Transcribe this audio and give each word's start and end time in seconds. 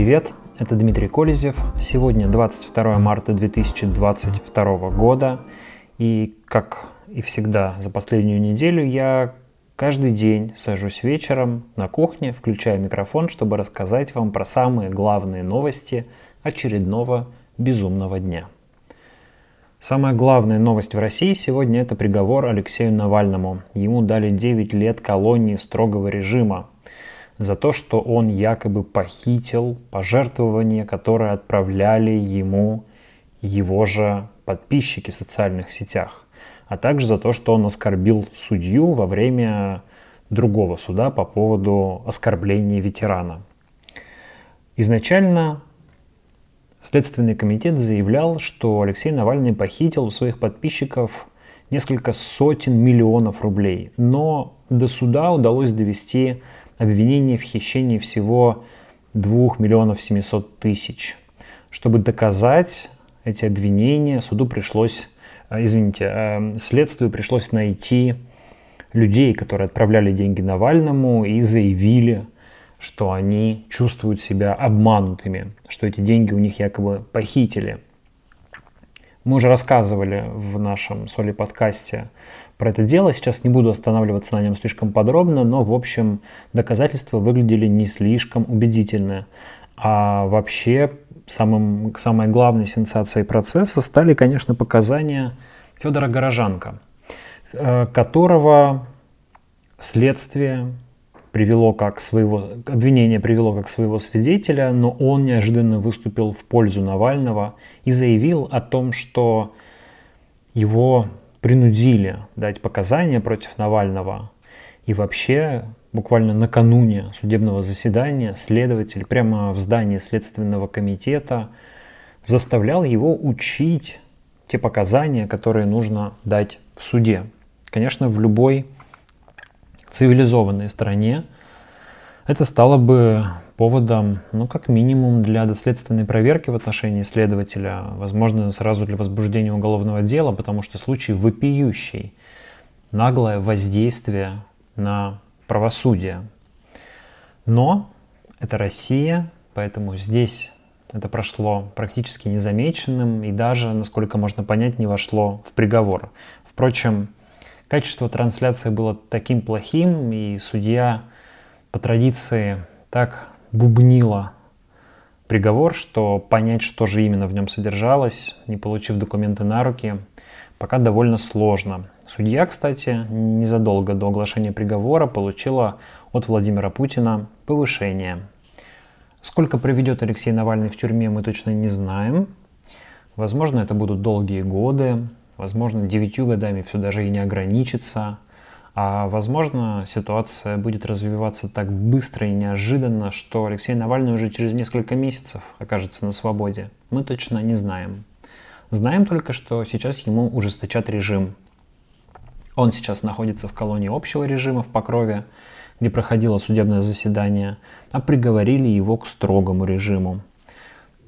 Привет, 0.00 0.32
это 0.58 0.76
Дмитрий 0.76 1.08
Колезев. 1.08 1.62
Сегодня 1.78 2.26
22 2.26 2.98
марта 2.98 3.34
2022 3.34 4.90
года. 4.92 5.40
И 5.98 6.38
как 6.46 6.88
и 7.08 7.20
всегда 7.20 7.76
за 7.80 7.90
последнюю 7.90 8.40
неделю 8.40 8.82
я 8.82 9.34
каждый 9.76 10.12
день 10.12 10.54
сажусь 10.56 11.02
вечером 11.02 11.64
на 11.76 11.86
кухне, 11.86 12.32
включаю 12.32 12.80
микрофон, 12.80 13.28
чтобы 13.28 13.58
рассказать 13.58 14.14
вам 14.14 14.32
про 14.32 14.46
самые 14.46 14.88
главные 14.88 15.42
новости 15.42 16.06
очередного 16.42 17.28
безумного 17.58 18.18
дня. 18.18 18.48
Самая 19.80 20.14
главная 20.14 20.58
новость 20.58 20.94
в 20.94 20.98
России 20.98 21.34
сегодня– 21.34 21.80
это 21.82 21.94
приговор 21.94 22.46
Алексею 22.46 22.90
Навальному. 22.90 23.60
Ему 23.74 24.00
дали 24.00 24.30
9 24.30 24.72
лет 24.72 25.02
колонии 25.02 25.56
строгого 25.56 26.08
режима 26.08 26.69
за 27.40 27.56
то, 27.56 27.72
что 27.72 28.00
он 28.02 28.28
якобы 28.28 28.84
похитил 28.84 29.78
пожертвования, 29.90 30.84
которые 30.84 31.32
отправляли 31.32 32.10
ему 32.10 32.84
его 33.40 33.86
же 33.86 34.28
подписчики 34.44 35.10
в 35.10 35.14
социальных 35.14 35.70
сетях, 35.70 36.26
а 36.68 36.76
также 36.76 37.06
за 37.06 37.16
то, 37.16 37.32
что 37.32 37.54
он 37.54 37.64
оскорбил 37.64 38.28
судью 38.34 38.92
во 38.92 39.06
время 39.06 39.80
другого 40.28 40.76
суда 40.76 41.10
по 41.10 41.24
поводу 41.24 42.02
оскорбления 42.04 42.78
ветерана. 42.78 43.40
Изначально 44.76 45.62
Следственный 46.82 47.34
комитет 47.34 47.78
заявлял, 47.78 48.38
что 48.38 48.82
Алексей 48.82 49.12
Навальный 49.12 49.54
похитил 49.54 50.04
у 50.04 50.10
своих 50.10 50.38
подписчиков 50.38 51.26
несколько 51.70 52.12
сотен 52.12 52.76
миллионов 52.76 53.40
рублей. 53.40 53.92
Но 53.96 54.58
до 54.68 54.88
суда 54.88 55.32
удалось 55.32 55.72
довести 55.72 56.42
обвинение 56.80 57.36
в 57.36 57.42
хищении 57.42 57.98
всего 57.98 58.64
2 59.12 59.56
миллионов 59.58 60.00
700 60.00 60.58
тысяч. 60.58 61.16
Чтобы 61.70 61.98
доказать 61.98 62.88
эти 63.24 63.44
обвинения, 63.44 64.22
суду 64.22 64.46
пришлось, 64.46 65.08
э, 65.50 65.62
извините, 65.62 66.10
э, 66.10 66.58
следствию 66.58 67.10
пришлось 67.10 67.52
найти 67.52 68.14
людей, 68.94 69.34
которые 69.34 69.66
отправляли 69.66 70.10
деньги 70.10 70.40
Навальному 70.40 71.26
и 71.26 71.42
заявили, 71.42 72.24
что 72.78 73.12
они 73.12 73.66
чувствуют 73.68 74.22
себя 74.22 74.54
обманутыми, 74.54 75.52
что 75.68 75.86
эти 75.86 76.00
деньги 76.00 76.32
у 76.32 76.38
них 76.38 76.60
якобы 76.60 77.04
похитили. 77.12 77.78
Мы 79.24 79.36
уже 79.36 79.48
рассказывали 79.48 80.24
в 80.32 80.58
нашем 80.58 81.06
соли 81.06 81.32
подкасте 81.32 82.08
про 82.56 82.70
это 82.70 82.84
дело. 82.84 83.12
Сейчас 83.12 83.44
не 83.44 83.50
буду 83.50 83.68
останавливаться 83.68 84.34
на 84.34 84.42
нем 84.42 84.56
слишком 84.56 84.92
подробно, 84.92 85.44
но, 85.44 85.62
в 85.62 85.74
общем, 85.74 86.20
доказательства 86.54 87.18
выглядели 87.18 87.66
не 87.66 87.84
слишком 87.84 88.46
убедительно. 88.48 89.26
А 89.76 90.24
вообще, 90.26 90.92
самым, 91.26 91.94
самой 91.98 92.28
главной 92.28 92.66
сенсацией 92.66 93.26
процесса 93.26 93.82
стали, 93.82 94.14
конечно, 94.14 94.54
показания 94.54 95.32
Федора 95.78 96.08
Горожанка, 96.08 96.78
э, 97.52 97.86
которого 97.92 98.86
следствие 99.78 100.72
привело 101.32 101.72
как 101.72 102.00
своего, 102.00 102.50
обвинение 102.66 103.20
привело 103.20 103.54
как 103.54 103.68
своего 103.68 103.98
свидетеля, 103.98 104.72
но 104.72 104.90
он 104.90 105.24
неожиданно 105.24 105.78
выступил 105.78 106.32
в 106.32 106.44
пользу 106.44 106.82
Навального 106.82 107.54
и 107.84 107.92
заявил 107.92 108.48
о 108.50 108.60
том, 108.60 108.92
что 108.92 109.54
его 110.54 111.06
принудили 111.40 112.18
дать 112.36 112.60
показания 112.60 113.20
против 113.20 113.56
Навального. 113.58 114.30
И 114.86 114.94
вообще, 114.94 115.64
буквально 115.92 116.34
накануне 116.34 117.12
судебного 117.18 117.62
заседания, 117.62 118.34
следователь 118.34 119.06
прямо 119.06 119.52
в 119.52 119.60
здании 119.60 119.98
Следственного 119.98 120.66
комитета 120.66 121.48
заставлял 122.24 122.84
его 122.84 123.16
учить 123.16 124.00
те 124.48 124.58
показания, 124.58 125.26
которые 125.26 125.66
нужно 125.66 126.14
дать 126.24 126.58
в 126.76 126.82
суде. 126.82 127.24
Конечно, 127.66 128.08
в 128.08 128.20
любой 128.20 128.66
цивилизованной 129.90 130.68
стране, 130.68 131.24
это 132.26 132.44
стало 132.44 132.76
бы 132.76 133.26
поводом, 133.56 134.20
ну, 134.32 134.46
как 134.46 134.68
минимум, 134.68 135.22
для 135.22 135.44
доследственной 135.44 136.04
проверки 136.04 136.48
в 136.48 136.54
отношении 136.54 137.02
следователя, 137.02 137.82
возможно, 137.92 138.50
сразу 138.52 138.86
для 138.86 138.96
возбуждения 138.96 139.52
уголовного 139.52 140.02
дела, 140.02 140.32
потому 140.32 140.62
что 140.62 140.78
случай 140.78 141.12
вопиющий, 141.12 142.14
наглое 142.90 143.38
воздействие 143.38 144.42
на 144.76 145.20
правосудие. 145.46 146.22
Но 147.44 147.90
это 148.38 148.56
Россия, 148.56 149.30
поэтому 149.52 149.96
здесь 149.96 150.52
это 150.92 151.08
прошло 151.08 151.70
практически 151.74 152.28
незамеченным 152.28 153.22
и 153.22 153.32
даже, 153.32 153.72
насколько 153.72 154.18
можно 154.18 154.42
понять, 154.42 154.78
не 154.78 154.86
вошло 154.86 155.42
в 155.44 155.52
приговор. 155.52 156.10
Впрочем, 156.44 157.08
Качество 157.70 158.08
трансляции 158.08 158.68
было 158.68 158.96
таким 158.96 159.42
плохим, 159.42 160.10
и 160.10 160.38
судья 160.38 161.04
по 161.70 161.78
традиции 161.78 162.64
так 162.90 163.28
бубнила 163.52 164.32
приговор, 165.28 165.72
что 165.72 166.18
понять, 166.18 166.62
что 166.62 166.86
же 166.86 167.06
именно 167.06 167.28
в 167.28 167.32
нем 167.32 167.46
содержалось, 167.46 168.34
не 168.48 168.56
получив 168.56 168.96
документы 168.96 169.44
на 169.44 169.62
руки, 169.62 170.00
пока 170.58 170.78
довольно 170.78 171.16
сложно. 171.16 171.88
Судья, 172.08 172.44
кстати, 172.46 173.06
незадолго 173.08 173.94
до 173.94 174.08
оглашения 174.08 174.50
приговора 174.50 175.06
получила 175.06 175.78
от 176.10 176.26
Владимира 176.26 176.70
Путина 176.70 177.28
повышение. 177.46 178.18
Сколько 179.20 179.58
проведет 179.58 180.02
Алексей 180.02 180.32
Навальный 180.32 180.70
в 180.70 180.76
тюрьме, 180.76 181.08
мы 181.08 181.22
точно 181.22 181.50
не 181.50 181.68
знаем. 181.68 182.26
Возможно, 183.14 183.60
это 183.60 183.74
будут 183.74 184.02
долгие 184.02 184.42
годы, 184.42 185.06
Возможно, 185.40 185.86
девятью 185.86 186.26
годами 186.26 186.60
все 186.60 186.76
даже 186.76 187.06
и 187.06 187.08
не 187.08 187.18
ограничится. 187.18 188.18
А 188.74 189.08
возможно, 189.08 189.84
ситуация 189.86 190.58
будет 190.58 190.84
развиваться 190.84 191.48
так 191.48 191.72
быстро 191.72 192.26
и 192.26 192.32
неожиданно, 192.32 193.10
что 193.10 193.46
Алексей 193.46 193.74
Навальный 193.74 194.12
уже 194.12 194.28
через 194.28 194.52
несколько 194.52 194.96
месяцев 194.96 195.40
окажется 195.58 196.04
на 196.04 196.12
свободе. 196.12 196.68
Мы 196.90 197.04
точно 197.04 197.38
не 197.38 197.54
знаем. 197.54 198.04
Знаем 198.70 199.06
только, 199.06 199.32
что 199.32 199.64
сейчас 199.64 200.00
ему 200.00 200.28
ужесточат 200.28 200.90
режим. 200.90 201.34
Он 202.54 202.70
сейчас 202.70 203.02
находится 203.02 203.48
в 203.48 203.54
колонии 203.54 203.88
общего 203.88 204.24
режима 204.24 204.62
в 204.62 204.66
Покрове, 204.66 205.24
где 205.80 205.88
проходило 205.88 206.36
судебное 206.36 206.82
заседание, 206.82 207.56
а 207.92 208.02
приговорили 208.02 208.68
его 208.68 208.98
к 208.98 209.06
строгому 209.06 209.64
режиму. 209.64 210.20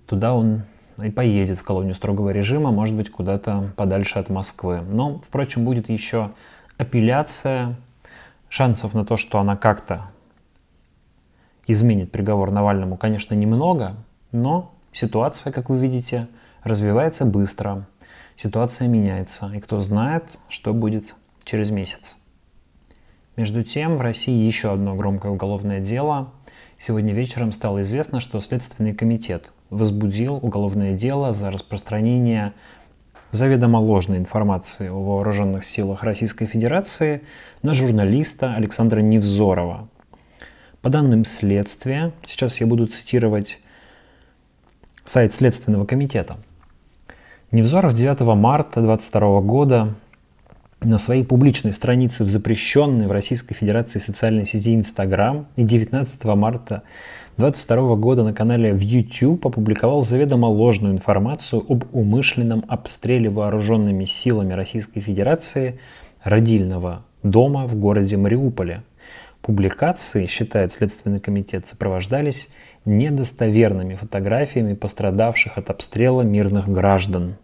Туда 0.06 0.32
он 0.32 0.62
и 1.02 1.10
поедет 1.10 1.58
в 1.58 1.62
колонию 1.62 1.94
строгого 1.94 2.30
режима, 2.30 2.70
может 2.70 2.96
быть, 2.96 3.10
куда-то 3.10 3.72
подальше 3.76 4.18
от 4.18 4.28
Москвы. 4.28 4.82
Но, 4.86 5.18
впрочем, 5.18 5.64
будет 5.64 5.88
еще 5.88 6.32
апелляция. 6.76 7.76
Шансов 8.48 8.92
на 8.92 9.06
то, 9.06 9.16
что 9.16 9.38
она 9.38 9.56
как-то 9.56 10.10
изменит 11.66 12.12
приговор 12.12 12.50
Навальному, 12.50 12.96
конечно, 12.96 13.34
немного, 13.34 13.96
но 14.30 14.74
ситуация, 14.92 15.52
как 15.52 15.70
вы 15.70 15.78
видите, 15.78 16.28
развивается 16.62 17.24
быстро. 17.24 17.86
Ситуация 18.36 18.88
меняется, 18.88 19.50
и 19.54 19.60
кто 19.60 19.80
знает, 19.80 20.24
что 20.48 20.74
будет 20.74 21.14
через 21.44 21.70
месяц. 21.70 22.16
Между 23.36 23.64
тем, 23.64 23.96
в 23.96 24.02
России 24.02 24.44
еще 24.44 24.72
одно 24.72 24.94
громкое 24.94 25.32
уголовное 25.32 25.80
дело. 25.80 26.32
Сегодня 26.76 27.14
вечером 27.14 27.52
стало 27.52 27.82
известно, 27.82 28.20
что 28.20 28.40
Следственный 28.40 28.94
комитет 28.94 29.50
возбудил 29.72 30.36
уголовное 30.36 30.92
дело 30.92 31.32
за 31.32 31.50
распространение 31.50 32.52
заведомо 33.30 33.78
ложной 33.78 34.18
информации 34.18 34.88
о 34.88 35.02
вооруженных 35.02 35.64
силах 35.64 36.02
Российской 36.02 36.44
Федерации 36.44 37.22
на 37.62 37.72
журналиста 37.72 38.54
Александра 38.54 39.00
Невзорова. 39.00 39.88
По 40.82 40.90
данным 40.90 41.24
следствия, 41.24 42.12
сейчас 42.26 42.60
я 42.60 42.66
буду 42.66 42.86
цитировать 42.86 43.60
сайт 45.06 45.32
Следственного 45.32 45.86
комитета. 45.86 46.36
Невзоров 47.50 47.94
9 47.94 48.20
марта 48.36 48.82
2022 48.82 49.40
года 49.40 49.94
на 50.84 50.98
своей 50.98 51.24
публичной 51.24 51.72
странице 51.72 52.24
в 52.24 52.28
запрещенной 52.28 53.06
в 53.06 53.12
Российской 53.12 53.54
Федерации 53.54 53.98
социальной 53.98 54.46
сети 54.46 54.74
Instagram 54.74 55.46
и 55.56 55.64
19 55.64 56.24
марта 56.24 56.82
2022 57.36 57.96
года 57.96 58.24
на 58.24 58.34
канале 58.34 58.74
в 58.74 58.80
YouTube 58.80 59.46
опубликовал 59.46 60.02
заведомо 60.02 60.46
ложную 60.46 60.94
информацию 60.94 61.64
об 61.66 61.84
умышленном 61.92 62.64
обстреле 62.68 63.30
вооруженными 63.30 64.04
силами 64.04 64.52
Российской 64.52 65.00
Федерации 65.00 65.78
родильного 66.22 67.04
дома 67.22 67.66
в 67.66 67.74
городе 67.76 68.16
Мариуполе. 68.16 68.82
Публикации, 69.40 70.26
считает 70.26 70.72
Следственный 70.72 71.20
комитет, 71.20 71.66
сопровождались 71.66 72.50
недостоверными 72.84 73.94
фотографиями 73.94 74.74
пострадавших 74.74 75.58
от 75.58 75.70
обстрела 75.70 76.22
мирных 76.22 76.68
граждан. 76.68 77.36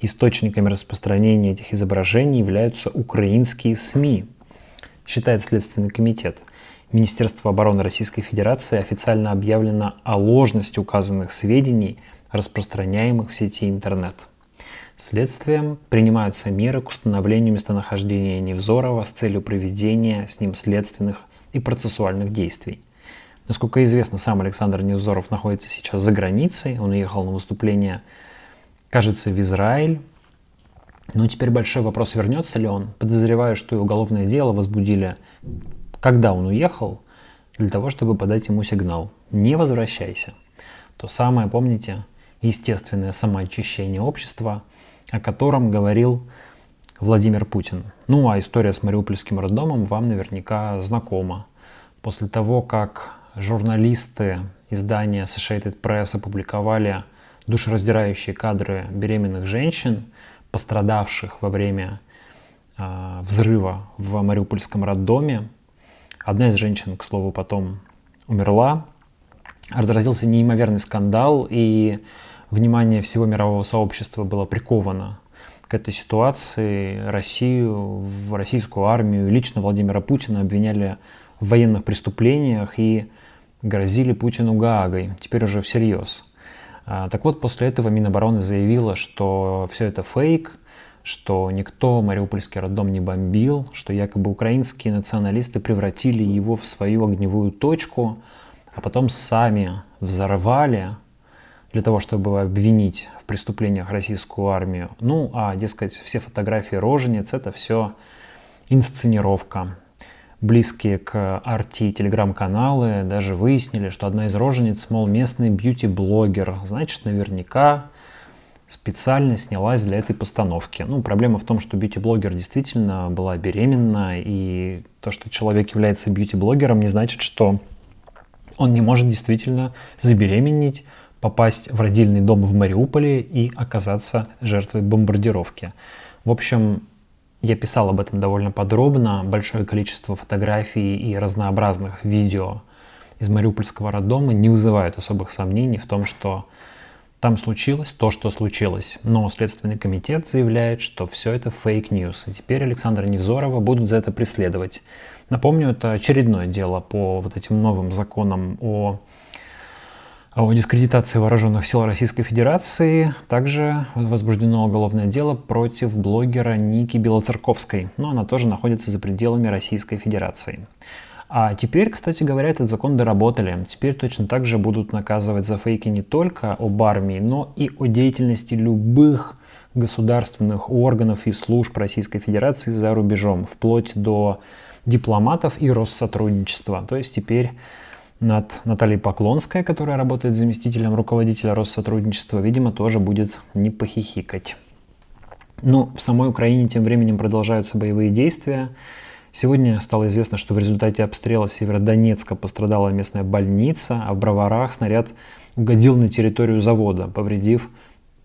Источниками 0.00 0.68
распространения 0.68 1.52
этих 1.52 1.72
изображений 1.72 2.38
являются 2.38 2.90
украинские 2.90 3.76
СМИ, 3.76 4.26
считает 5.06 5.42
Следственный 5.42 5.90
комитет– 5.90 6.38
Министерство 6.90 7.50
обороны 7.50 7.82
Российской 7.82 8.22
Федерации 8.22 8.78
официально 8.78 9.30
объявлено 9.30 9.96
о 10.04 10.16
ложности 10.16 10.78
указанных 10.78 11.32
сведений, 11.32 11.98
распространяемых 12.30 13.30
в 13.30 13.34
сети 13.34 13.68
интернет. 13.68 14.28
Следствием 14.96 15.78
принимаются 15.90 16.50
меры 16.50 16.80
к 16.80 16.88
установлению 16.88 17.52
местонахождения 17.52 18.40
Невзорова 18.40 19.04
с 19.04 19.10
целью 19.10 19.42
проведения 19.42 20.26
с 20.26 20.40
ним 20.40 20.54
следственных 20.54 21.24
и 21.52 21.60
процессуальных 21.60 22.32
действий. 22.32 22.80
Насколько 23.46 23.84
известно, 23.84 24.16
сам 24.16 24.40
Александр 24.40 24.82
Невзоров 24.82 25.30
находится 25.30 25.68
сейчас 25.68 26.00
за 26.00 26.12
границей. 26.12 26.78
Он 26.78 26.90
уехал 26.90 27.22
на 27.22 27.32
выступление, 27.32 28.02
кажется, 28.90 29.30
в 29.30 29.40
Израиль. 29.40 30.00
Но 31.14 31.26
теперь 31.26 31.50
большой 31.50 31.82
вопрос, 31.82 32.14
вернется 32.14 32.58
ли 32.58 32.66
он. 32.66 32.90
Подозреваю, 32.98 33.56
что 33.56 33.76
и 33.76 33.78
уголовное 33.78 34.26
дело 34.26 34.52
возбудили, 34.52 35.16
когда 36.00 36.32
он 36.32 36.46
уехал, 36.46 37.00
для 37.56 37.68
того, 37.70 37.90
чтобы 37.90 38.14
подать 38.14 38.48
ему 38.48 38.62
сигнал. 38.62 39.10
Не 39.30 39.56
возвращайся. 39.56 40.34
То 40.96 41.08
самое, 41.08 41.48
помните, 41.48 42.04
естественное 42.42 43.12
самоочищение 43.12 44.00
общества– 44.00 44.62
о 45.10 45.20
котором 45.20 45.70
говорил 45.70 46.22
Владимир 47.00 47.44
Путин. 47.44 47.84
Ну 48.06 48.28
а 48.28 48.38
история 48.38 48.72
с 48.72 48.82
Мариупольским 48.82 49.38
роддомом 49.38 49.84
вам 49.84 50.06
наверняка 50.06 50.80
знакома. 50.80 51.46
После 52.02 52.28
того, 52.28 52.62
как 52.62 53.14
журналисты 53.34 54.40
издания 54.70 55.22
Associated 55.22 55.80
Press 55.80 56.16
опубликовали 56.16 57.04
душераздирающие 57.48 58.34
кадры 58.34 58.86
беременных 58.90 59.46
женщин, 59.46 60.04
пострадавших 60.50 61.42
во 61.42 61.48
время 61.48 61.98
э, 62.76 63.20
взрыва 63.22 63.88
в 63.96 64.22
Мариупольском 64.22 64.84
роддоме. 64.84 65.48
Одна 66.24 66.50
из 66.50 66.54
женщин, 66.54 66.96
к 66.96 67.04
слову, 67.04 67.32
потом 67.32 67.80
умерла. 68.26 68.86
Разразился 69.70 70.26
неимоверный 70.26 70.78
скандал, 70.78 71.46
и 71.48 71.98
внимание 72.50 73.02
всего 73.02 73.26
мирового 73.26 73.62
сообщества 73.62 74.24
было 74.24 74.44
приковано 74.44 75.18
к 75.66 75.74
этой 75.74 75.92
ситуации. 75.92 76.98
Россию, 77.06 78.00
в 78.00 78.34
российскую 78.34 78.86
армию, 78.86 79.30
лично 79.30 79.60
Владимира 79.60 80.00
Путина 80.00 80.40
обвиняли 80.40 80.96
в 81.40 81.48
военных 81.48 81.84
преступлениях 81.84 82.78
и 82.78 83.10
грозили 83.62 84.12
Путину 84.12 84.54
Гаагой, 84.54 85.10
теперь 85.20 85.44
уже 85.44 85.60
всерьез. 85.62 86.24
А, 86.90 87.10
так 87.10 87.22
вот, 87.26 87.42
после 87.42 87.68
этого 87.68 87.90
Минобороны 87.90 88.40
заявила, 88.40 88.96
что 88.96 89.68
все 89.70 89.84
это 89.84 90.02
фейк, 90.02 90.56
что 91.02 91.50
никто 91.50 92.00
Мариупольский 92.00 92.62
роддом 92.62 92.90
не 92.90 93.00
бомбил, 93.00 93.68
что 93.74 93.92
якобы 93.92 94.30
украинские 94.30 94.94
националисты 94.94 95.60
превратили 95.60 96.22
его 96.22 96.56
в 96.56 96.66
свою 96.66 97.04
огневую 97.04 97.52
точку, 97.52 98.16
а 98.74 98.80
потом 98.80 99.10
сами 99.10 99.82
взорвали 100.00 100.96
для 101.74 101.82
того, 101.82 102.00
чтобы 102.00 102.40
обвинить 102.40 103.10
в 103.20 103.24
преступлениях 103.24 103.90
российскую 103.90 104.48
армию. 104.48 104.88
Ну, 104.98 105.30
а, 105.34 105.56
дескать, 105.56 105.92
все 105.92 106.20
фотографии 106.20 106.76
рожениц– 106.76 107.32
это 107.34 107.52
все 107.52 107.92
инсценировка. 108.70 109.76
Близкие 110.40 110.98
к 110.98 111.38
Арти 111.38 111.90
телеграм-каналы 111.90 113.02
даже 113.02 113.34
выяснили, 113.34 113.88
что 113.88 114.06
одна 114.06 114.26
из 114.26 114.36
рожениц, 114.36 114.88
мол, 114.88 115.08
местный 115.08 115.50
бьюти-блогер. 115.50 116.60
Значит, 116.64 117.04
наверняка 117.04 117.86
специально 118.68 119.36
снялась 119.36 119.82
для 119.82 119.98
этой 119.98 120.14
постановки. 120.14 120.84
Ну, 120.86 121.02
проблема 121.02 121.38
в 121.38 121.44
том, 121.44 121.58
что 121.58 121.76
бьюти-блогер 121.76 122.34
действительно 122.34 123.10
была 123.10 123.36
беременна, 123.36 124.20
и 124.20 124.82
то, 125.00 125.10
что 125.10 125.28
человек 125.28 125.74
является 125.74 126.10
бьюти-блогером, 126.10 126.78
не 126.78 126.86
значит, 126.86 127.20
что 127.20 127.58
он 128.56 128.74
не 128.74 128.80
может 128.80 129.08
действительно 129.08 129.74
забеременеть, 129.98 130.84
попасть 131.20 131.72
в 131.72 131.80
родильный 131.80 132.20
дом 132.20 132.42
в 132.42 132.54
Мариуполе 132.54 133.20
и 133.20 133.50
оказаться 133.56 134.28
жертвой 134.40 134.82
бомбардировки. 134.82 135.72
В 136.24 136.30
общем, 136.30 136.82
я 137.42 137.56
писал 137.56 137.88
об 137.88 138.00
этом 138.00 138.20
довольно 138.20 138.50
подробно, 138.50 139.22
большое 139.24 139.64
количество 139.64 140.16
фотографий 140.16 140.96
и 140.96 141.16
разнообразных 141.16 142.04
видео 142.04 142.62
из 143.18 143.28
Мариупольского 143.28 143.90
роддома 143.90 144.32
не 144.32 144.48
вызывают 144.48 144.98
особых 144.98 145.30
сомнений 145.30 145.78
в 145.78 145.86
том, 145.86 146.04
что 146.04 146.46
там 147.20 147.36
случилось 147.36 147.92
то, 147.92 148.10
что 148.12 148.30
случилось. 148.30 148.98
Но 149.02 149.28
Следственный 149.28 149.76
комитет 149.76 150.26
заявляет, 150.28 150.80
что 150.80 151.06
все 151.06 151.32
это 151.32 151.50
fake 151.50 151.85
news. 151.85 152.28
И 152.28 152.32
теперь 152.32 152.62
Александра 152.62 153.06
Невзорова 153.06 153.58
будут 153.58 153.88
за 153.88 153.96
это 153.96 154.12
преследовать. 154.12 154.82
Напомню, 155.28 155.70
это 155.70 155.92
очередное 155.92 156.46
дело 156.46 156.80
по 156.80 157.20
вот 157.20 157.36
этим 157.36 157.60
новым 157.60 157.92
законам 157.92 158.56
о 158.60 159.00
о 160.38 160.52
дискредитации 160.52 161.18
вооруженных 161.18 161.66
сил 161.66 161.84
Российской 161.84 162.22
Федерации. 162.22 163.12
Также 163.26 163.86
возбуждено 163.96 164.66
уголовное 164.66 165.06
дело 165.06 165.34
против 165.34 165.96
блогера 165.96 166.56
Ники 166.56 166.96
Белоцерковской, 166.96 167.88
но 167.96 168.10
она 168.10 168.24
тоже 168.24 168.46
находится 168.46 168.92
за 168.92 169.00
пределами 169.00 169.48
Российской 169.48 169.96
Федерации. 169.96 170.68
А 171.28 171.54
теперь, 171.54 171.90
кстати 171.90 172.22
говоря, 172.22 172.50
этот 172.50 172.70
закон 172.70 172.96
доработали. 172.96 173.64
Теперь 173.68 173.94
точно 173.94 174.28
так 174.28 174.46
же 174.46 174.58
будут 174.58 174.92
наказывать 174.92 175.44
за 175.44 175.58
фейки 175.58 175.88
не 175.88 176.02
только 176.02 176.54
об 176.54 176.80
армии, 176.84 177.18
но 177.18 177.52
и 177.56 177.72
о 177.76 177.86
деятельности 177.86 178.54
любых 178.54 179.36
государственных 179.74 180.70
органов 180.70 181.26
и 181.26 181.32
служб 181.32 181.76
Российской 181.76 182.20
Федерации 182.20 182.70
за 182.70 182.94
рубежом, 182.94 183.44
вплоть 183.44 183.92
до 183.96 184.38
дипломатов 184.86 185.60
и 185.60 185.68
Россотрудничества. 185.68 186.84
То 186.88 186.94
есть 186.94 187.16
теперь 187.16 187.50
над 188.20 188.60
Натальей 188.64 188.98
Поклонской, 188.98 189.62
которая 189.62 189.96
работает 189.96 190.34
заместителем 190.34 190.94
руководителя 190.94 191.54
Россотрудничества, 191.54 192.40
видимо, 192.40 192.72
тоже 192.72 192.98
будет 192.98 193.40
не 193.54 193.70
похихикать. 193.70 194.56
Ну, 195.62 195.90
в 195.96 196.00
самой 196.00 196.28
Украине 196.28 196.64
тем 196.66 196.84
временем 196.84 197.18
продолжаются 197.18 197.78
боевые 197.78 198.10
действия. 198.10 198.70
Сегодня 199.32 199.80
стало 199.80 200.08
известно, 200.08 200.38
что 200.38 200.54
в 200.54 200.58
результате 200.58 201.04
обстрела 201.04 201.48
Северодонецка 201.48 202.34
пострадала 202.34 202.88
местная 202.88 203.24
больница, 203.24 204.02
а 204.06 204.14
в 204.14 204.18
Броварах 204.18 204.72
снаряд 204.72 205.08
угодил 205.56 205.96
на 205.96 206.08
территорию 206.08 206.60
завода, 206.60 207.08
повредив 207.08 207.68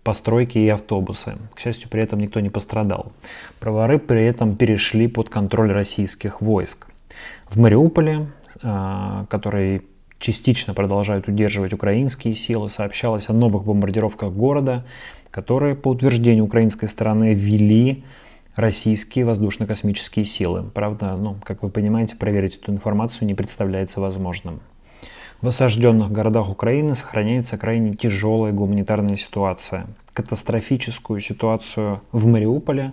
постройки 0.02 0.58
и 0.58 0.68
автобусы. 0.68 1.34
К 1.54 1.60
счастью, 1.60 1.88
при 1.88 2.02
этом 2.02 2.20
никто 2.20 2.40
не 2.40 2.50
пострадал. 2.50 3.12
Бровары 3.60 3.98
при 3.98 4.24
этом 4.24 4.54
перешли 4.54 5.08
под 5.08 5.28
контроль 5.28 5.72
российских 5.72 6.40
войск. 6.40 6.86
В 7.48 7.58
Мариуполе 7.58 8.26
а, 8.62 9.26
которые 9.28 9.82
частично 10.18 10.74
продолжают 10.74 11.28
удерживать 11.28 11.72
украинские 11.72 12.34
силы, 12.34 12.70
сообщалось 12.70 13.28
о 13.28 13.32
новых 13.32 13.64
бомбардировках 13.64 14.32
города, 14.32 14.84
которые, 15.30 15.74
по 15.74 15.88
утверждению 15.88 16.44
украинской 16.44 16.86
стороны, 16.86 17.34
вели 17.34 18.04
российские 18.56 19.24
воздушно-космические 19.24 20.24
силы. 20.24 20.62
Правда, 20.62 21.16
ну, 21.16 21.36
как 21.44 21.62
вы 21.62 21.68
понимаете, 21.68 22.16
проверить 22.16 22.56
эту 22.56 22.72
информацию 22.72 23.26
не 23.26 23.34
представляется 23.34 24.00
возможным. 24.00 24.60
В 25.40 25.48
осажденных 25.48 26.10
городах 26.10 26.48
Украины 26.48 26.94
сохраняется 26.94 27.58
крайне 27.58 27.94
тяжелая 27.94 28.52
гуманитарная 28.52 29.16
ситуация. 29.16 29.86
Катастрофическую 30.14 31.20
ситуацию 31.20 32.00
в 32.12 32.26
Мариуполе 32.26 32.92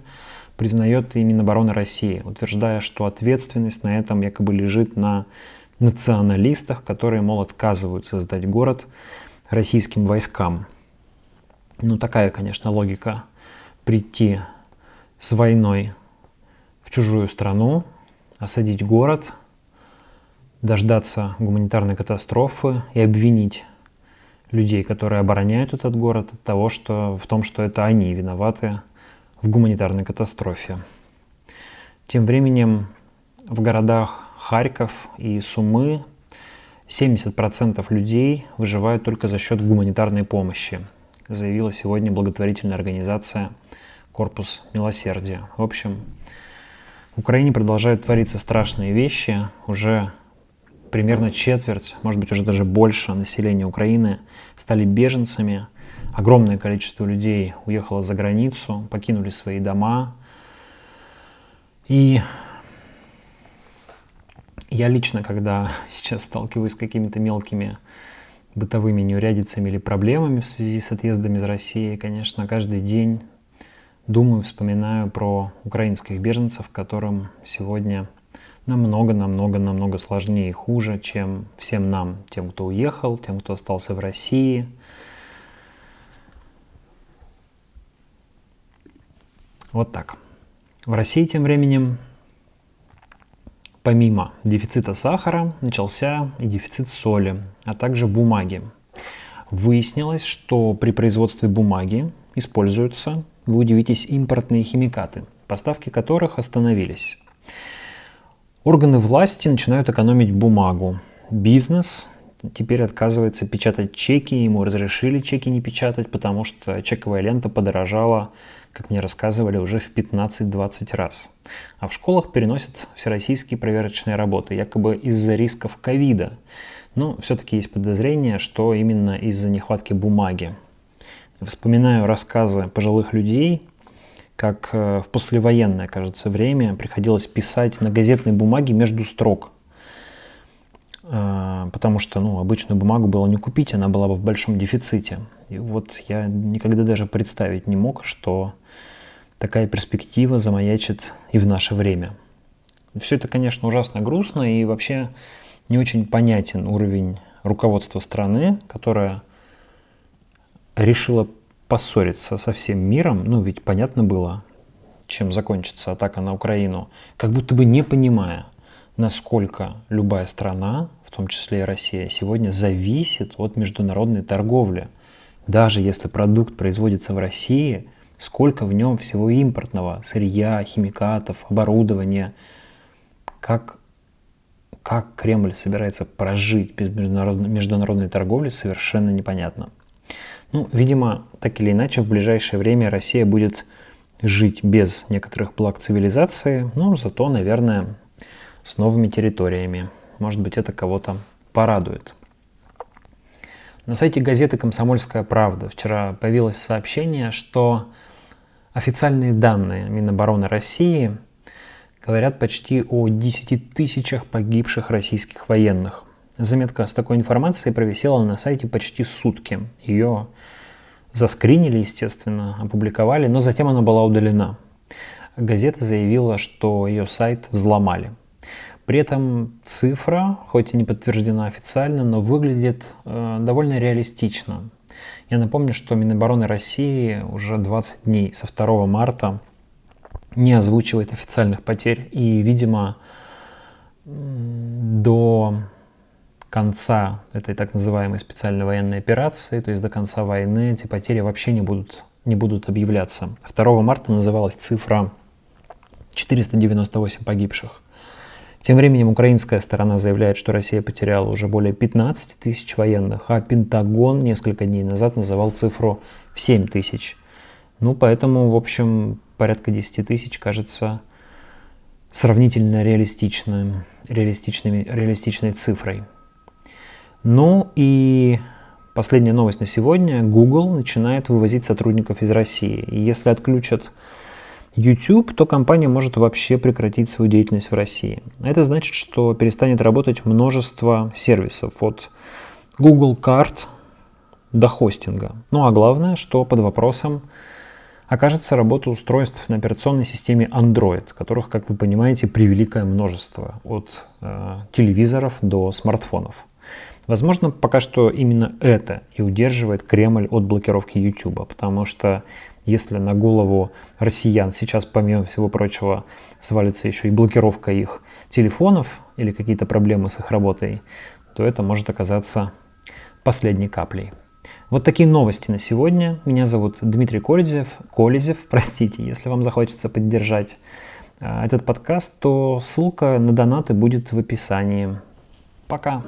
признает 0.57 1.15
и 1.15 1.23
Минобороны 1.23 1.73
России, 1.73 2.21
утверждая, 2.23 2.79
что 2.79 3.05
ответственность 3.05 3.83
на 3.83 3.97
этом 3.97 4.21
якобы 4.21 4.53
лежит 4.53 4.95
на 4.95 5.25
националистах, 5.79 6.83
которые, 6.83 7.21
мол, 7.21 7.41
отказываются 7.41 8.19
сдать 8.21 8.47
город 8.47 8.85
российским 9.49 10.05
войскам. 10.05 10.67
Ну, 11.81 11.97
такая, 11.97 12.29
конечно, 12.29 12.69
логика 12.69 13.23
прийти 13.83 14.39
с 15.19 15.31
войной 15.31 15.93
в 16.83 16.91
чужую 16.91 17.27
страну, 17.27 17.83
осадить 18.37 18.85
город, 18.85 19.33
дождаться 20.61 21.35
гуманитарной 21.39 21.95
катастрофы 21.95 22.83
и 22.93 23.01
обвинить 23.01 23.65
людей, 24.51 24.83
которые 24.83 25.19
обороняют 25.19 25.73
этот 25.73 25.95
город, 25.95 26.29
от 26.33 26.41
того, 26.43 26.69
что, 26.69 27.17
в 27.17 27.25
том, 27.25 27.43
что 27.43 27.63
это 27.63 27.85
они 27.85 28.13
виноваты 28.13 28.81
в 29.41 29.49
гуманитарной 29.49 30.03
катастрофе. 30.03 30.77
Тем 32.07 32.25
временем 32.25 32.87
в 33.47 33.61
городах 33.61 34.27
Харьков 34.37 34.91
и 35.17 35.39
Сумы 35.41 36.03
70% 36.87 37.85
людей 37.89 38.45
выживают 38.57 39.03
только 39.03 39.27
за 39.27 39.37
счет 39.37 39.65
гуманитарной 39.65 40.23
помощи, 40.23 40.79
заявила 41.27 41.71
сегодня 41.71 42.11
благотворительная 42.11 42.75
организация 42.75 43.51
«Корпус 44.11 44.61
милосердия». 44.73 45.47
В 45.57 45.63
общем, 45.63 46.01
в 47.15 47.19
Украине 47.19 47.51
продолжают 47.51 48.05
твориться 48.05 48.37
страшные 48.37 48.93
вещи. 48.93 49.47
Уже 49.67 50.11
примерно 50.91 51.29
четверть, 51.29 51.95
может 52.03 52.19
быть, 52.19 52.31
уже 52.31 52.43
даже 52.43 52.65
больше 52.65 53.13
населения 53.13 53.65
Украины 53.65 54.19
стали 54.55 54.85
беженцами– 54.85 55.67
огромное 56.13 56.57
количество 56.57 57.05
людей 57.05 57.53
уехало 57.65 58.01
за 58.01 58.15
границу, 58.15 58.87
покинули 58.89 59.29
свои 59.29 59.59
дома. 59.59 60.15
И 61.87 62.21
Я 64.73 64.87
лично, 64.87 65.21
когда 65.21 65.69
сейчас 65.89 66.23
сталкиваюсь 66.23 66.71
с 66.71 66.75
какими-то 66.75 67.19
мелкими 67.19 67.77
бытовыми 68.55 69.01
неурядицами 69.01 69.69
или 69.69 69.77
проблемами 69.77 70.39
в 70.39 70.47
связи 70.47 70.79
с 70.79 70.91
отъездом 70.91 71.35
из 71.35 71.43
России, 71.43 71.97
конечно, 71.97 72.47
каждый 72.47 72.79
день 72.79 73.21
думаю, 74.07 74.41
вспоминаю 74.41 75.09
про 75.11 75.51
украинских 75.65 76.19
беженцев, 76.19 76.69
которым 76.69 77.27
сегодня 77.43 78.09
намного, 78.65 79.13
намного, 79.13 79.59
намного 79.59 79.97
сложнее 79.97 80.49
и 80.49 80.53
хуже, 80.53 80.99
чем 80.99 81.47
всем 81.57 81.89
нам, 81.89 82.17
тем, 82.29 82.51
кто 82.51 82.65
уехал, 82.65 83.17
тем, 83.17 83.39
кто 83.39 83.53
остался 83.53 83.93
в 83.93 83.99
России. 83.99 84.67
Вот 89.73 89.93
так. 89.93 90.17
В 90.85 90.93
России 90.93 91.25
тем 91.25 91.43
временем, 91.43 91.97
помимо 93.83 94.33
дефицита 94.43 94.93
сахара, 94.93 95.53
начался 95.61 96.31
и 96.39 96.47
дефицит 96.47 96.89
соли, 96.89 97.41
а 97.63 97.73
также 97.73 98.07
бумаги. 98.07 98.61
Выяснилось, 99.49 100.23
что 100.23 100.73
при 100.73 100.91
производстве 100.91 101.47
бумаги 101.47 102.11
используются, 102.35 103.23
вы 103.45 103.59
удивитесь, 103.59 104.05
импортные 104.05 104.63
химикаты, 104.63 105.23
поставки 105.47 105.89
которых 105.89 106.37
остановились. 106.37 107.17
Органы 108.63 108.99
власти 108.99 109.47
начинают 109.47 109.89
экономить 109.89 110.33
бумагу. 110.33 110.99
Бизнес 111.29 112.09
теперь 112.53 112.83
отказывается 112.83 113.47
печатать 113.47 113.95
чеки, 113.95 114.35
ему 114.35 114.63
разрешили 114.63 115.19
чеки 115.19 115.49
не 115.49 115.61
печатать, 115.61 116.11
потому 116.11 116.43
что 116.43 116.81
чековая 116.81 117.21
лента 117.21 117.49
подорожала, 117.49 118.31
как 118.73 118.89
мне 118.89 118.99
рассказывали, 118.99 119.57
уже 119.57 119.79
в 119.79 119.93
15-20 119.93 120.95
раз. 120.95 121.29
А 121.79 121.87
в 121.87 121.93
школах 121.93 122.31
переносят 122.31 122.87
всероссийские 122.95 123.57
проверочные 123.57 124.15
работы, 124.15 124.53
якобы 124.53 124.95
из-за 124.95 125.35
рисков 125.35 125.77
ковида. 125.77 126.37
Но 126.95 127.17
все-таки 127.21 127.55
есть 127.55 127.71
подозрение, 127.71 128.39
что 128.39 128.73
именно 128.73 129.15
из-за 129.17 129.49
нехватки 129.49 129.93
бумаги. 129.93 130.55
Вспоминаю 131.41 132.05
рассказы 132.05 132.67
пожилых 132.67 133.13
людей, 133.13 133.63
как 134.35 134.69
э, 134.73 135.01
в 135.01 135.09
послевоенное, 135.09 135.87
кажется, 135.87 136.29
время 136.29 136.75
приходилось 136.75 137.27
писать 137.27 137.81
на 137.81 137.89
газетной 137.89 138.31
бумаге 138.31 138.73
между 138.73 139.05
строк. 139.05 139.51
Э, 141.03 141.69
потому 141.71 141.99
что 141.99 142.19
ну, 142.19 142.39
обычную 142.39 142.77
бумагу 142.77 143.07
было 143.07 143.27
не 143.27 143.37
купить, 143.37 143.73
она 143.73 143.89
была 143.89 144.07
бы 144.07 144.15
в 144.15 144.23
большом 144.23 144.57
дефиците. 144.57 145.19
И 145.51 145.59
вот 145.59 146.01
я 146.07 146.27
никогда 146.27 146.83
даже 146.83 147.05
представить 147.05 147.67
не 147.67 147.75
мог, 147.75 148.05
что 148.05 148.53
такая 149.37 149.67
перспектива 149.67 150.39
замаячит 150.39 151.13
и 151.33 151.39
в 151.39 151.45
наше 151.45 151.75
время. 151.75 152.13
Все 152.97 153.17
это, 153.17 153.27
конечно, 153.27 153.67
ужасно 153.67 153.99
грустно 153.99 154.43
и 154.43 154.63
вообще 154.63 155.09
не 155.67 155.77
очень 155.77 156.05
понятен 156.05 156.67
уровень 156.67 157.19
руководства 157.43 157.99
страны, 157.99 158.61
которая 158.69 159.23
решила 160.77 161.27
поссориться 161.67 162.37
со 162.37 162.53
всем 162.53 162.79
миром, 162.79 163.25
ну 163.25 163.41
ведь 163.41 163.61
понятно 163.61 164.05
было, 164.05 164.45
чем 165.05 165.33
закончится 165.33 165.91
атака 165.91 166.21
на 166.21 166.33
Украину, 166.33 166.89
как 167.17 167.31
будто 167.31 167.55
бы 167.55 167.65
не 167.65 167.83
понимая, 167.83 168.45
насколько 168.95 169.75
любая 169.89 170.27
страна, 170.27 170.87
в 171.05 171.11
том 171.11 171.27
числе 171.27 171.59
и 171.59 171.63
Россия, 171.63 172.07
сегодня 172.07 172.51
зависит 172.51 173.33
от 173.35 173.57
международной 173.57 174.21
торговли. 174.21 174.87
Даже 175.51 175.81
если 175.81 176.07
продукт 176.07 176.55
производится 176.55 177.13
в 177.13 177.17
России, 177.17 177.89
сколько 178.17 178.65
в 178.65 178.71
нем 178.71 178.95
всего 178.95 179.29
импортного, 179.29 180.01
сырья, 180.05 180.63
химикатов, 180.63 181.45
оборудования, 181.49 182.33
как, 183.41 183.77
как 184.81 185.13
Кремль 185.17 185.53
собирается 185.53 186.05
прожить 186.05 186.73
без 186.75 186.95
международной, 186.95 187.49
международной 187.49 188.07
торговли, 188.07 188.47
совершенно 188.47 189.09
непонятно. 189.09 189.71
Ну, 190.53 190.69
видимо, 190.71 191.25
так 191.41 191.59
или 191.59 191.71
иначе, 191.71 191.99
в 191.99 192.07
ближайшее 192.07 192.57
время 192.57 192.89
Россия 192.89 193.25
будет 193.25 193.65
жить 194.21 194.63
без 194.63 195.05
некоторых 195.09 195.53
благ 195.55 195.79
цивилизации, 195.79 196.71
но 196.75 196.95
зато, 196.95 197.27
наверное, 197.27 197.95
с 198.63 198.77
новыми 198.77 199.09
территориями. 199.09 199.89
Может 200.17 200.39
быть, 200.39 200.55
это 200.55 200.71
кого-то 200.71 201.17
порадует. 201.51 202.13
На 203.87 203.95
сайте 203.95 204.21
газеты 204.21 204.57
«Комсомольская 204.57 205.23
правда» 205.23 205.67
вчера 205.67 206.13
появилось 206.13 206.57
сообщение, 206.57 207.31
что 207.31 207.87
официальные 208.73 209.33
данные 209.33 209.89
Минобороны 209.89 210.47
России 210.47 211.17
говорят 212.05 212.37
почти 212.37 212.83
о 212.83 213.07
10 213.07 213.73
тысячах 213.73 214.27
погибших 214.27 214.91
российских 214.91 215.49
военных. 215.49 216.03
Заметка 216.37 216.85
с 216.85 216.93
такой 216.93 217.17
информацией 217.17 217.73
провисела 217.73 218.23
на 218.23 218.37
сайте 218.37 218.67
почти 218.67 219.03
сутки. 219.03 219.67
Ее 219.83 220.27
заскринили, 221.11 221.79
естественно, 221.79 222.57
опубликовали, 222.61 223.25
но 223.25 223.39
затем 223.39 223.67
она 223.67 223.81
была 223.81 224.03
удалена. 224.03 224.59
Газета 225.37 225.83
заявила, 225.83 226.37
что 226.37 226.85
ее 226.85 227.07
сайт 227.07 227.47
взломали. 227.49 228.11
При 228.85 228.99
этом 228.99 229.59
цифра, 229.65 230.37
хоть 230.47 230.73
и 230.73 230.77
не 230.77 230.83
подтверждена 230.83 231.45
официально, 231.45 232.03
но 232.03 232.21
выглядит 232.21 232.93
э, 233.05 233.37
довольно 233.41 233.79
реалистично. 233.79 234.69
Я 235.29 235.37
напомню, 235.37 235.73
что 235.73 235.95
Минобороны 235.95 236.47
России 236.47 237.21
уже 237.21 237.57
20 237.57 238.03
дней 238.05 238.33
со 238.33 238.47
2 238.53 238.85
марта 238.85 239.39
не 240.35 240.53
озвучивает 240.53 241.13
официальных 241.13 241.63
потерь. 241.63 242.09
И, 242.11 242.41
видимо, 242.41 242.97
до 244.05 245.55
конца 246.49 247.21
этой 247.31 247.55
так 247.55 247.73
называемой 247.73 248.19
специальной 248.19 248.65
военной 248.65 248.97
операции, 248.97 249.61
то 249.61 249.71
есть 249.71 249.81
до 249.81 249.89
конца 249.89 250.23
войны, 250.23 250.73
эти 250.73 250.87
потери 250.87 251.21
вообще 251.21 251.53
не 251.53 251.61
будут, 251.61 252.03
не 252.25 252.35
будут 252.35 252.67
объявляться. 252.67 253.29
2 253.55 253.81
марта 253.81 254.11
называлась 254.11 254.55
цифра 254.55 255.11
498 256.13 257.23
погибших. 257.23 257.81
Тем 258.63 258.77
временем 258.77 259.07
украинская 259.07 259.59
сторона 259.59 259.97
заявляет, 259.97 260.37
что 260.37 260.51
Россия 260.51 260.81
потеряла 260.81 261.29
уже 261.29 261.47
более 261.47 261.73
15 261.73 262.37
тысяч 262.39 262.77
военных, 262.77 263.25
а 263.29 263.41
Пентагон 263.41 264.19
несколько 264.19 264.65
дней 264.65 264.83
назад 264.83 265.15
называл 265.15 265.49
цифру 265.49 265.99
в 266.33 266.39
7 266.39 266.67
тысяч. 266.67 267.17
Ну, 267.79 267.95
поэтому, 267.95 268.49
в 268.49 268.55
общем, 268.55 269.19
порядка 269.37 269.71
10 269.71 270.05
тысяч 270.05 270.37
кажется 270.37 271.01
сравнительно 272.11 272.83
реалистичным, 272.83 273.85
реалистичными, 274.07 274.85
реалистичной 274.87 275.53
цифрой. 275.53 276.03
Ну 277.23 277.69
и 277.75 278.39
последняя 278.93 279.33
новость 279.33 279.59
на 279.59 279.65
сегодня. 279.65 280.21
Google 280.21 280.69
начинает 280.71 281.29
вывозить 281.29 281.65
сотрудников 281.65 282.21
из 282.21 282.29
России. 282.29 282.85
И 282.91 282.99
если 282.99 283.29
отключат 283.29 283.91
YouTube, 284.75 285.35
то 285.35 285.45
компания 285.45 285.87
может 285.87 286.17
вообще 286.17 286.57
прекратить 286.57 287.09
свою 287.09 287.29
деятельность 287.29 287.71
в 287.71 287.75
России. 287.75 288.23
Это 288.41 288.63
значит, 288.63 288.95
что 288.95 289.33
перестанет 289.33 289.81
работать 289.81 290.25
множество 290.25 291.11
сервисов 291.15 291.73
от 291.81 292.09
Google 292.77 293.15
карт 293.15 293.67
до 294.53 294.67
хостинга. 294.67 295.35
Ну 295.51 295.65
а 295.65 295.71
главное, 295.71 296.15
что 296.15 296.45
под 296.45 296.59
вопросом 296.59 297.21
окажется 298.07 298.55
работа 298.55 298.89
устройств 298.89 299.47
на 299.49 299.57
операционной 299.57 300.05
системе 300.05 300.49
Android, 300.51 301.13
которых, 301.13 301.49
как 301.49 301.69
вы 301.69 301.75
понимаете, 301.75 302.27
превеликое 302.27 302.83
множество, 302.83 303.61
от 303.63 304.05
э, 304.21 304.59
телевизоров 304.71 305.37
до 305.41 305.71
смартфонов. 305.71 306.35
Возможно, 307.07 307.51
пока 307.51 307.79
что 307.79 308.09
именно 308.09 308.55
это 308.61 309.01
и 309.15 309.21
удерживает 309.21 309.83
Кремль 309.83 310.27
от 310.27 310.43
блокировки 310.43 310.97
YouTube, 310.97 311.47
потому 311.47 311.85
что 311.85 312.23
если 312.65 312.97
на 312.97 313.13
голову 313.13 313.71
россиян 313.97 314.51
сейчас, 314.51 314.85
помимо 314.85 315.23
всего 315.23 315.49
прочего, 315.49 316.03
свалится 316.39 316.87
еще 316.87 317.07
и 317.07 317.11
блокировка 317.11 317.71
их 317.71 318.03
телефонов 318.29 318.99
или 319.17 319.31
какие-то 319.31 319.65
проблемы 319.65 320.09
с 320.09 320.19
их 320.19 320.29
работой, 320.29 320.81
то 321.35 321.43
это 321.43 321.63
может 321.63 321.89
оказаться 321.89 322.53
последней 323.23 323.67
каплей. 323.67 324.11
Вот 324.69 324.83
такие 324.83 325.07
новости 325.07 325.51
на 325.51 325.59
сегодня. 325.59 326.19
Меня 326.25 326.45
зовут 326.45 326.77
Дмитрий 326.81 327.19
Колезев. 327.19 327.67
Колезев, 327.93 328.37
простите, 328.49 329.03
если 329.03 329.29
вам 329.29 329.43
захочется 329.43 329.89
поддержать 329.89 330.59
а, 331.19 331.45
этот 331.45 331.65
подкаст, 331.65 332.19
то 332.19 332.59
ссылка 332.61 333.17
на 333.19 333.33
донаты 333.33 333.73
будет 333.73 334.11
в 334.13 334.19
описании. 334.19 334.99
Пока! 335.67 336.03